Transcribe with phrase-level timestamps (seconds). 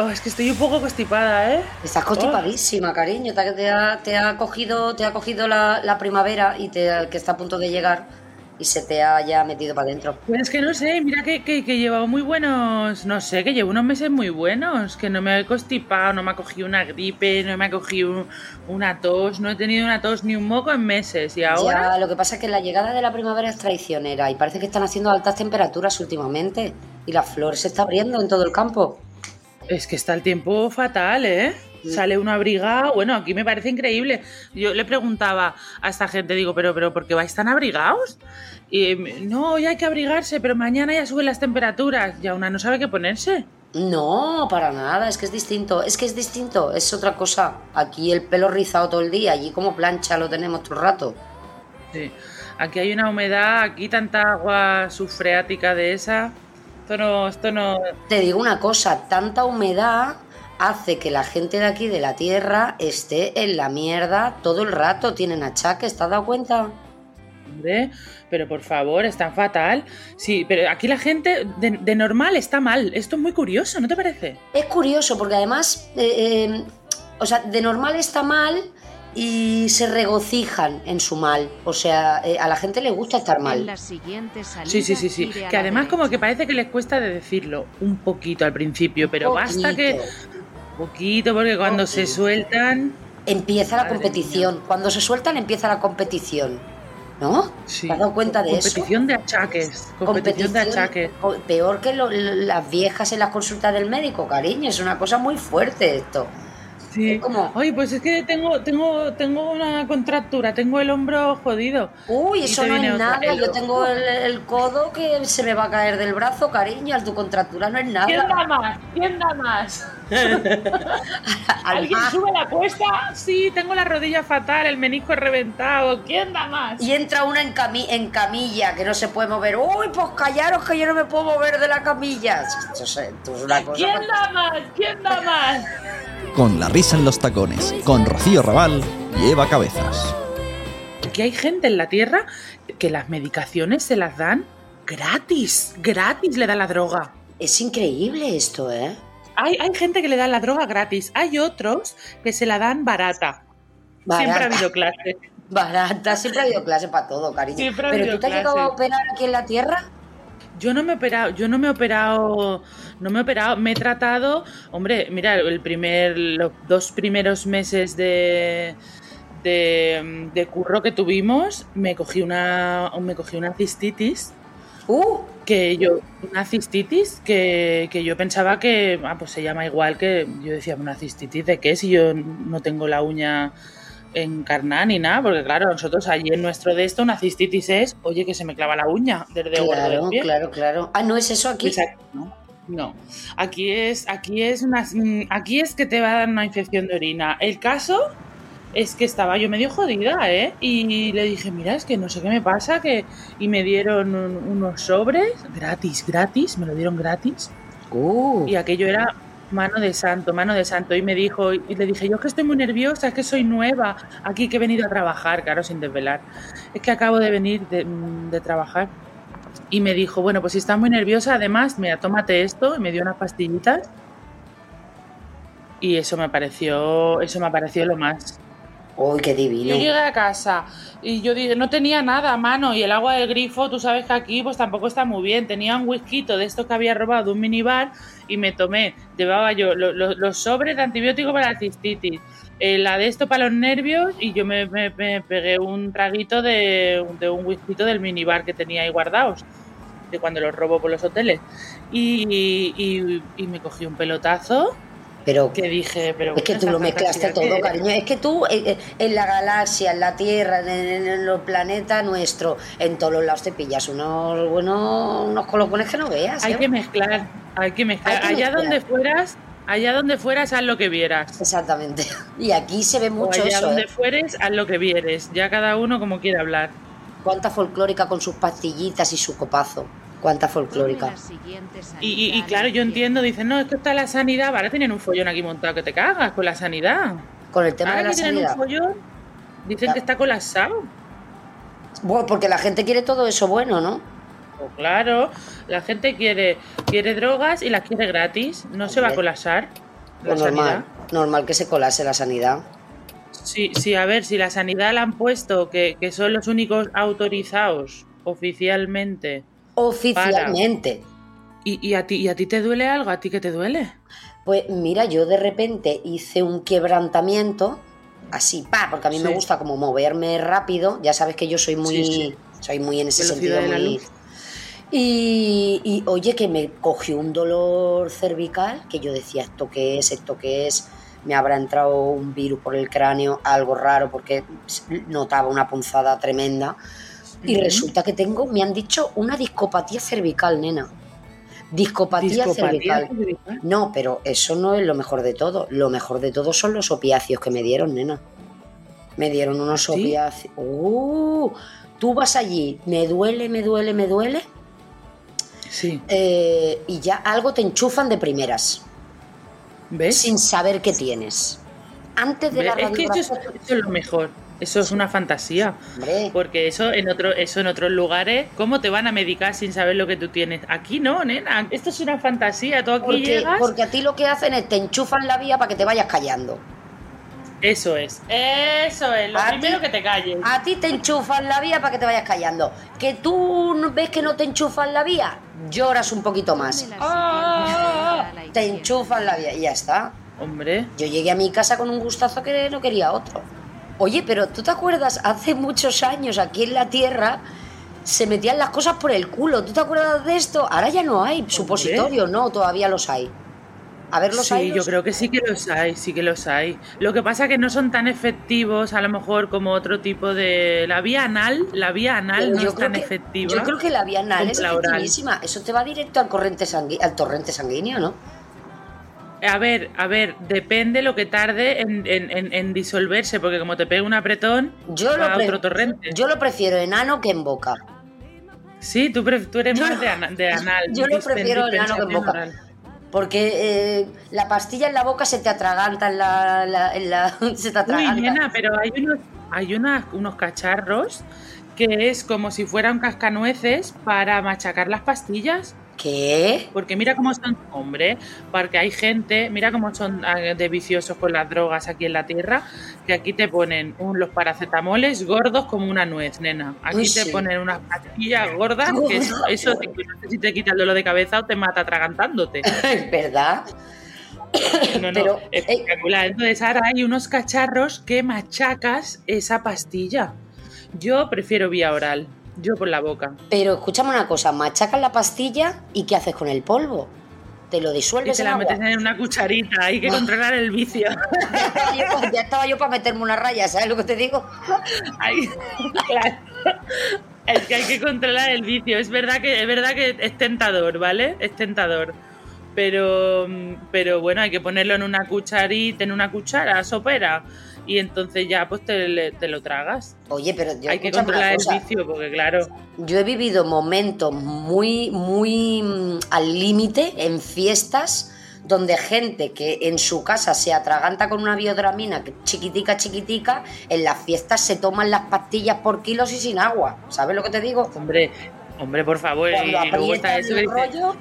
[0.00, 1.60] Oh, es que estoy un poco constipada, ¿eh?
[1.84, 3.34] Estás constipadísima, cariño.
[3.34, 7.32] Te, ha, te ha cogido, te ha cogido la, la primavera y te, que está
[7.32, 8.06] a punto de llegar
[8.58, 10.16] y se te ha ya metido para adentro.
[10.26, 13.52] Pues es que no sé, mira que, que, que llevo muy buenos, no sé, que
[13.52, 16.84] llevo unos meses muy buenos, que no me he constipado, no me ha cogido una
[16.84, 18.26] gripe, no me ha cogido
[18.68, 21.92] una tos, no he tenido una tos ni un moco en meses y ahora...
[21.92, 24.60] Ya, lo que pasa es que la llegada de la primavera es traicionera y parece
[24.60, 26.72] que están haciendo altas temperaturas últimamente
[27.06, 28.98] y la flor se está abriendo en todo el campo.
[29.70, 31.54] Es que está el tiempo fatal, ¿eh?
[31.88, 34.20] Sale una abrigado, bueno, aquí me parece increíble.
[34.52, 38.18] Yo le preguntaba a esta gente, digo, pero, pero, ¿por qué vais tan abrigados?
[38.68, 42.20] Y no, ya hay que abrigarse, pero mañana ya suben las temperaturas.
[42.20, 43.44] Ya una no sabe qué ponerse.
[43.72, 47.58] No, para nada, es que es distinto, es que es distinto, es otra cosa.
[47.72, 51.14] Aquí el pelo rizado todo el día, allí como plancha lo tenemos todo el rato.
[51.92, 52.10] Sí.
[52.58, 56.32] Aquí hay una humedad, aquí tanta agua sufreática de esa.
[56.90, 57.78] Esto no, esto no.
[58.08, 60.16] Te digo una cosa, tanta humedad
[60.58, 64.72] hace que la gente de aquí de la tierra esté en la mierda todo el
[64.72, 66.68] rato, tienen achaques, ¿te has dado cuenta?
[67.46, 67.92] Hombre,
[68.28, 69.84] pero por favor, está fatal.
[70.16, 72.90] Sí, pero aquí la gente de, de normal está mal.
[72.92, 74.36] Esto es muy curioso, ¿no te parece?
[74.52, 76.64] Es curioso porque además, eh, eh,
[77.20, 78.64] o sea, de normal está mal
[79.14, 81.48] y se regocijan en su mal.
[81.64, 83.66] O sea, eh, a la gente le gusta estar mal.
[83.66, 85.28] la siguiente salida, Sí, sí, sí, sí.
[85.28, 89.32] Que además como que parece que les cuesta de decirlo un poquito al principio, pero
[89.32, 90.38] basta que Poquito.
[90.78, 92.92] poquito porque cuando se sueltan,
[93.26, 94.62] Empieza la competición.
[94.66, 96.58] Cuando se sueltan, empieza la competición.
[97.20, 97.52] ¿No?
[97.66, 97.86] sí.
[97.86, 98.68] ¿Te has dado cuenta de eso?
[98.70, 101.10] competición de achaques, competición de achaques.
[101.46, 104.70] Peor que lo- las viejas en las consultas del médico, cariño.
[104.70, 106.26] Es una cosa muy fuerte esto.
[106.90, 107.12] Sí.
[107.12, 111.90] Es como- Oye, pues es que tengo tengo tengo una contractura, tengo el hombro jodido.
[112.08, 113.20] Uy, eso no es nada.
[113.34, 116.96] Yo tengo el, el codo que se me va a caer del brazo, cariño.
[117.04, 118.34] Tu contractura no es ¿Quién nada.
[118.34, 118.78] da más?
[118.94, 119.86] ¿Quién da más?
[121.64, 123.14] ¿Alguien sube la apuesta?
[123.14, 126.02] Sí, tengo la rodilla fatal, el menisco reventado.
[126.04, 126.80] ¿Quién da más?
[126.82, 129.56] Y entra una en, cami- en camilla que no se puede mover.
[129.56, 132.42] Uy, pues callaros que yo no me puedo mover de la camilla.
[132.42, 133.76] Esto es, esto es una cosa.
[133.76, 134.58] ¿Quién da más?
[134.74, 135.64] ¿Quién da más?
[136.34, 138.82] Con la risa en los tacones, con Rocío Raval
[139.18, 140.14] y Eva Cabezas.
[141.06, 142.26] Aquí hay gente en la Tierra
[142.78, 144.46] que las medicaciones se las dan
[144.86, 145.74] gratis.
[145.78, 147.12] Gratis le da la droga.
[147.38, 148.96] Es increíble esto, ¿eh?
[149.34, 151.10] Hay, hay gente que le da la droga gratis.
[151.14, 153.42] Hay otros que se la dan barata.
[154.08, 155.16] Siempre ha habido clase.
[155.50, 157.58] Barata, siempre ha habido clase para todo, cariño.
[157.58, 159.90] Siempre ha Pero tú te has llegado a operar aquí en la tierra.
[160.60, 162.62] Yo no me he operado, yo no me he operado,
[163.00, 167.96] no me he operado, me he tratado, hombre, mira, el primer, los dos primeros meses
[167.96, 168.74] de,
[169.42, 174.34] de, de curro que tuvimos, me cogí una, me cogí una cistitis,
[174.92, 176.00] Uh, que yo,
[176.32, 180.74] una cistitis que, que yo pensaba que, ah, pues se llama igual que, yo decía,
[180.74, 183.52] una cistitis de qué si yo no tengo la uña
[184.14, 188.24] encarnada ni nada, porque claro, nosotros allí en nuestro de esto una cistitis es, oye,
[188.26, 190.20] que se me clava la uña desde claro, pie.
[190.20, 190.90] claro, claro.
[190.94, 191.68] Ah, ¿no es eso aquí?
[191.68, 192.34] Exacto, no.
[192.68, 192.94] No.
[193.36, 196.86] Aquí es, aquí es una, mm, aquí es que te va a dar una infección
[196.86, 197.36] de orina.
[197.40, 197.98] El caso
[198.74, 200.54] es que estaba yo medio jodida, ¿eh?
[200.60, 203.04] Y le dije, mira, es que no sé qué me pasa, que
[203.40, 207.50] y me dieron un- unos sobres gratis, gratis, me lo dieron gratis.
[207.90, 209.16] Uh, Y aquello era
[209.50, 210.94] mano de santo, mano de santo.
[210.94, 213.44] Y me dijo, y le dije, yo es que estoy muy nerviosa, es que soy
[213.44, 216.20] nueva, aquí que he venido a trabajar, claro, sin desvelar.
[216.74, 218.88] Es que acabo de venir de, mm, trabajar.
[219.70, 222.76] Y me dijo, bueno, pues si estás muy nerviosa, además, mira, tómate esto.
[222.76, 223.90] Y me dio unas pastillitas.
[225.80, 228.38] Y eso me pareció, eso me pareció lo más.
[229.02, 229.76] Uy, qué Yo divino.
[229.76, 230.66] llegué a casa
[231.00, 234.04] y yo dije, no tenía nada a mano y el agua del grifo, tú sabes
[234.06, 235.46] que aquí pues tampoco está muy bien.
[235.46, 237.92] Tenía un whisky de esto que había robado de un minibar
[238.28, 242.20] y me tomé, llevaba yo lo- lo- los sobres de antibiótico para la cistitis,
[242.58, 244.90] eh, la de esto para los nervios y yo me, me-
[245.22, 249.46] pegué un traguito de, de un whisky del minibar que tenía ahí guardados,
[250.10, 251.40] de cuando los robo por los hoteles.
[251.88, 254.68] Y- y me cogí un pelotazo
[255.30, 257.88] Pero que dije, pero es que tú lo mezclaste todo, que- cariño.
[257.90, 261.40] Es que tú eh, eh, en la galaxia, en la Tierra, en, en- en el
[261.40, 266.42] planeta nuestro, en todos los lados te pillas unos buenos, unos colocones que no veas.
[266.44, 266.58] Hay ¿eh?
[266.58, 268.14] que mezclar, hay que mezclar.
[268.16, 268.62] Hay que allá mezclar.
[268.62, 269.36] donde fueras,
[269.68, 271.40] allá donde fueras, haz lo que vieras.
[271.40, 272.04] Exactamente.
[272.40, 273.66] Y aquí se ve O mucho allá eso.
[273.68, 273.88] donde ¿eh?
[273.88, 275.30] fueres, haz lo que vieres.
[275.32, 276.70] Ya cada uno como quiere hablar.
[277.22, 279.86] Cuánta folclórica con sus pastillitas y su copazo.
[280.20, 281.14] Cuánta folclórica.
[282.00, 285.28] Y, claro, yo entiendo, dicen, no, es que está la sanidad, ahora tienen un follón
[285.28, 287.14] aquí montado que te cagas con la sanidad.
[287.52, 288.52] Con el tema de Ahora la que tienen sanidad.
[288.52, 288.94] un follón,
[289.66, 290.82] dicen que está colapsado.
[292.02, 294.00] Bueno, porque la gente quiere todo eso bueno, ¿no?
[294.58, 295.30] Pues claro,
[295.68, 299.68] la gente quiere, quiere drogas y las quiere gratis, no se va a colapsar.
[300.22, 300.84] la Pues normal, sanidad.
[301.12, 302.60] normal que se colase la sanidad.
[303.42, 306.90] Sí, sí, a ver, si la sanidad la han puesto, que, que son los únicos
[306.92, 309.44] autorizados oficialmente.
[309.88, 311.02] Oficialmente.
[311.64, 313.10] ¿Y, y a ti, ¿Y a ti te duele algo?
[313.10, 313.92] ¿A ti qué te duele?
[314.44, 317.78] Pues mira, yo de repente hice un quebrantamiento,
[318.30, 321.76] así, pa, porque a mí me gusta como moverme rápido, ya sabes que yo soy
[321.76, 322.34] muy, Sí, sí.
[322.60, 324.00] soy muy en ese Velocidad sentido muy...
[324.92, 330.10] Y, y, oye, que me cogió un dolor cervical, que yo decía, ¿esto qué es?
[330.10, 330.88] ¿Esto qué es?
[331.24, 334.42] Me habrá entrado un virus por el cráneo, algo raro, porque
[335.06, 336.76] notaba una punzada tremenda.
[337.42, 340.88] Y resulta que tengo, me han dicho, una discopatía cervical, nena.
[341.72, 343.08] Discopatía, Discopatía cervical.
[343.08, 343.60] cervical.
[343.62, 345.66] No, pero eso no es lo mejor de todo.
[345.70, 348.20] Lo mejor de todo son los opiáceos que me dieron, nena.
[349.16, 349.92] Me dieron unos ¿Sí?
[349.92, 350.52] opiáceos.
[350.56, 351.50] ¡Uh!
[351.98, 354.42] Tú vas allí, me duele, me duele, me duele,
[355.68, 358.82] Sí, eh, y ya algo te enchufan de primeras,
[359.90, 360.16] ¿ves?
[360.16, 361.60] sin saber qué tienes.
[362.16, 362.66] Antes de ¿Ves?
[362.74, 363.60] la Es que eso es, radiografía.
[363.62, 364.30] eso es lo mejor.
[364.60, 365.74] Eso es una fantasía.
[365.96, 369.72] Hombre, Porque eso en otro, eso en otros lugares, ¿cómo te van a medicar sin
[369.72, 370.60] saber lo que tú tienes?
[370.68, 371.66] Aquí no, nena.
[371.70, 372.84] Esto es una fantasía.
[372.84, 373.56] Tú aquí porque, llegas.
[373.58, 376.06] porque a ti lo que hacen es te enchufan la vía para que te vayas
[376.06, 376.58] callando.
[377.62, 378.22] Eso es.
[378.28, 379.30] Eso es.
[379.30, 380.38] Lo A primero que te calles.
[380.42, 382.72] A ti te enchufan la vía para que te vayas callando.
[382.98, 386.88] Que tú no- ves que no te enchufan la vía, lloras un poquito más.
[388.52, 390.12] Te enchufan la vía y ya está.
[390.40, 390.86] Hombre.
[390.96, 393.42] Yo llegué a mi casa con un gustazo que no quería otro.
[394.00, 395.20] Oye, pero ¿tú te acuerdas?
[395.22, 397.40] Hace muchos años aquí en la Tierra
[398.02, 399.62] se metían las cosas por el culo.
[399.62, 400.66] ¿Tú te acuerdas de esto?
[400.70, 402.48] Ahora ya no hay supositorios, ¿no?
[402.50, 403.30] Todavía los hay.
[404.12, 404.68] A ver, los Sí, hay.
[404.70, 406.78] yo los- creo que sí que los hay, sí que los hay.
[406.98, 410.86] Lo que pasa que no son tan efectivos, a lo mejor, como otro tipo de.
[410.88, 413.52] La vía anal, la vía anal no yo es tan que- efectiva.
[413.54, 414.84] Yo creo que la vía anal es la oral.
[414.96, 415.38] efectivísima.
[415.42, 416.64] Eso te va directo al, corriente
[417.02, 418.14] al torrente sanguíneo, ¿no?
[419.46, 423.76] A ver, a ver, depende lo que tarde en, en- en- en disolverse, porque como
[423.76, 426.10] te pega un apretón, Yo lo, va a pre- otro torrente.
[426.14, 427.74] yo lo prefiero enano que en boca.
[428.80, 430.84] Sí, tú, tú eres Yo- más de, ana- de anal.
[430.92, 432.30] yo lo prefiero enano que en boca.
[432.30, 432.52] oral.
[433.10, 433.50] Porque
[434.00, 436.64] eh, la pastilla en la boca se te atraganta en la.
[436.64, 438.14] en la- en la- se te Uy, atraganta.
[438.20, 439.18] nena, pero hay unos,
[439.50, 441.24] hay unas- unos cacharros
[441.76, 445.74] que es como si fuera un cascanueces para machacar las pastillas.
[446.02, 446.68] ¿Qué?
[446.72, 448.16] Porque mira cómo son, hombre,
[448.50, 452.24] porque hay gente, mira cómo son ah, de viciosos con las drogas aquí en la
[452.24, 452.62] tierra,
[453.06, 456.76] que aquí te ponen un- los paracetamoles gordos como una nuez, nena.
[456.82, 457.30] Aquí Uy, te sí.
[457.30, 460.94] ponen unas pastillas gordas, que eso, eso te, no sé si te quita el dolor
[460.94, 462.62] de cabeza o te mata atragantándote.
[462.84, 463.64] Es verdad.
[465.00, 466.26] No, no, Pero, eh, espectacular.
[466.26, 470.32] Entonces ahora hay unos cacharros que machacas esa pastilla.
[470.98, 472.26] Yo prefiero vía oral,
[472.62, 473.32] yo por la boca.
[473.48, 477.08] Pero escúchame una cosa, machacas la pastilla y ¿qué haces con el polvo?
[477.70, 478.64] ¿Te lo Y disuelves te en la agua?
[478.68, 481.08] metes en una cucharita, hay que controlar el vicio.
[481.52, 484.44] Ya estaba yo- ya estaba yo para meterme una raya, ¿sabes lo que te digo?
[485.18, 485.48] Ay,
[486.06, 486.36] claro.
[487.46, 488.98] Es que hay que controlar el vicio.
[488.98, 491.36] Es verdad que es verdad que es tentador, ¿vale?
[491.40, 492.14] Es tentador.
[492.74, 493.48] Pero,
[493.90, 497.42] pero bueno, hay que ponerlo en una cucharita, en una cuchara sopera.
[497.86, 500.16] Y entonces ya pues te, lo tragas.
[500.28, 502.66] Oye, pero yo, hay que controlar el vicio, porque claro.
[502.98, 508.32] Yo he vivido momentos muy, muy mm, al límite en fiestas
[508.64, 514.22] donde gente que en su casa se atraganta con una biodramina chiquitica, chiquitica, en las
[514.24, 516.98] fiestas se toman las pastillas por kilos y sin agua.
[517.08, 517.90] ¿Sabes lo que te digo?
[517.94, 518.30] Hombre,
[518.78, 519.50] hombre, por favor.
[519.50, 521.16] Cuando y luego está eso el rollo,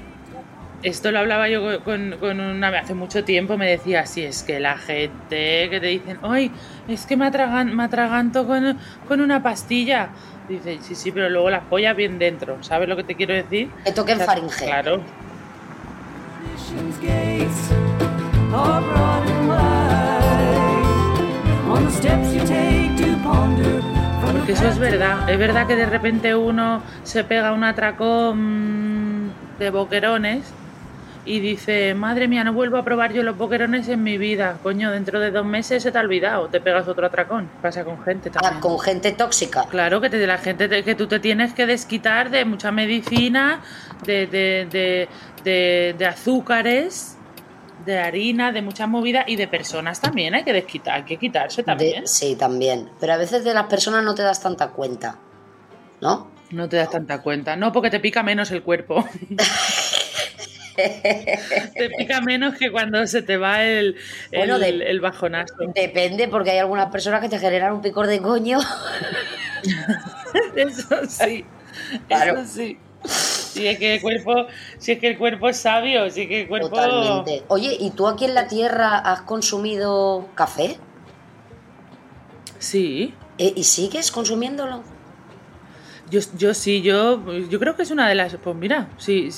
[0.82, 4.62] Esto lo hablaba yo con, con una hace mucho tiempo, me decía, sí, es que
[4.62, 6.52] la gente que te dicen, ay,
[6.88, 10.10] es que me, atragan, me atraganto con, con una pastilla.
[10.48, 13.70] Dice, sí, sí, pero luego las pollas bien dentro, ¿sabes lo que te quiero decir?
[13.84, 14.66] te toquen O sea, faringe.
[14.66, 15.02] Claro,
[24.32, 25.30] porque eso es verdad.
[25.30, 30.54] Es verdad que de repente uno se pega un atracón de boquerones
[31.26, 34.58] y dice, madre mía, no vuelvo a probar yo los boquerones en mi vida.
[34.64, 37.50] Coño, dentro de dos meses se te ha olvidado, te pegas otro atracón.
[37.62, 38.54] Pasa con gente también.
[38.58, 39.66] Ah, con gente tóxica.
[39.70, 43.62] Claro, que te, la gente te- que tú te tienes que desquitar de mucha medicina,
[44.06, 45.08] de, de, de,
[45.44, 47.18] de- de azúcares,
[47.86, 50.34] de harina, de muchas movidas y de personas también.
[50.36, 52.08] Hay que desquitar, hay que quitarse De- también.
[52.08, 52.90] sí, también.
[53.00, 55.18] Pero a veces de las personas no te das tanta cuenta.
[56.02, 56.32] ¿No?
[56.52, 57.56] No te das tanta cuenta.
[57.56, 59.08] No, porque te pica menos el cuerpo.
[61.76, 63.96] te pica menos que cuando se te va el,
[64.32, 65.54] el, Bueno, de- el bajonazo.
[65.76, 68.60] Depende, porque hay algunas personas que te generan un picor de coño.
[70.56, 71.46] Eso sí.
[72.08, 72.40] Claro.
[72.40, 72.78] Eso sí.
[73.04, 76.42] Si es que el cuerpo, si es que el cuerpo es sabio, si es que
[76.42, 76.70] el cuerpo.
[76.70, 77.44] Totalmente.
[77.48, 80.78] Oye, ¿y tú aquí en la Tierra has consumido café?
[82.60, 83.14] Sí.
[83.38, 84.84] Eh, ¿Y sigues consumiéndolo?
[86.12, 88.36] Yo, yo sí, yo, yo creo que es una de las.
[88.36, 89.30] Pues mira, sí.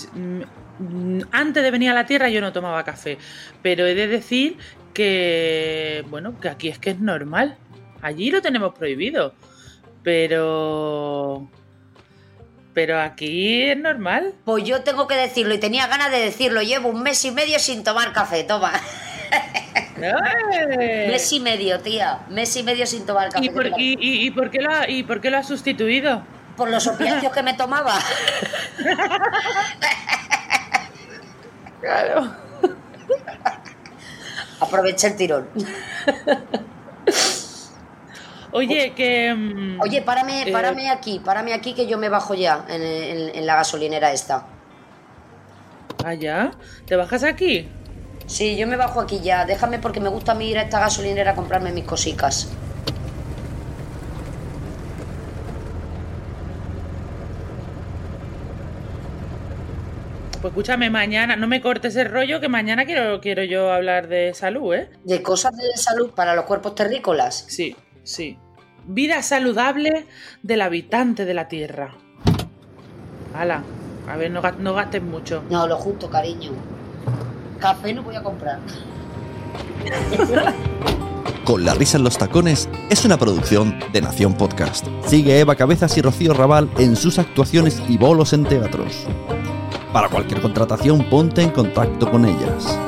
[0.81, 3.17] Mm, Antes de venir a la Tierra yo no tomaba café,
[3.61, 4.57] pero he de decir
[4.93, 7.57] que, bueno, que aquí es que es normal.
[8.01, 9.33] Allí lo tenemos prohibido,
[10.03, 11.47] pero.
[12.73, 14.33] Pero aquí es normal.
[14.45, 16.61] Pues yo tengo que decirlo y tenía ganas de decirlo.
[16.61, 18.71] Llevo un mes y medio sin tomar café, toma.
[20.01, 21.07] ¡Eh!
[21.09, 22.19] Mes y medio, tía.
[22.29, 23.45] Mes y medio sin tomar café.
[23.45, 26.23] ¿Y por, y, y- y por qué lo ha, ¿Y por qué lo has sustituido?
[26.55, 27.99] Por los opiáceos que me tomaba.
[31.81, 32.31] Claro.
[34.59, 35.47] Aproveché el tirón.
[38.53, 39.33] Oye, que.
[39.33, 43.35] mm, Oye, párame, Eh, párame aquí, párame aquí que yo me bajo ya en, en-
[43.35, 44.45] en la gasolinera esta.
[46.05, 46.51] ¿Allá?
[46.85, 47.69] ¿Te bajas aquí?
[48.27, 49.45] Sí, yo me bajo aquí ya.
[49.45, 52.49] Déjame porque me gusta a mí ir a esta gasolinera a comprarme mis cosicas.
[60.41, 64.33] Pues escúchame, mañana, no me cortes el rollo, que mañana quiero, quiero yo hablar de
[64.33, 64.89] salud, ¿eh?
[65.03, 67.45] De cosas de salud para los cuerpos terrícolas.
[67.47, 68.39] Sí, sí.
[68.87, 70.07] Vida saludable
[70.41, 71.93] del habitante de la Tierra.
[73.35, 73.61] Hala,
[74.07, 75.43] a ver, no, no gastes mucho.
[75.51, 76.53] No, lo justo, cariño.
[77.59, 78.57] Café no voy a comprar.
[81.45, 84.87] Con la risa en los tacones es una producción de Nación Podcast.
[85.05, 89.05] Sigue Eva Cabezas y Rocío Raval en sus actuaciones y bolos en teatros.
[89.93, 92.79] Para cualquier contratación ponte en contacto con ellas.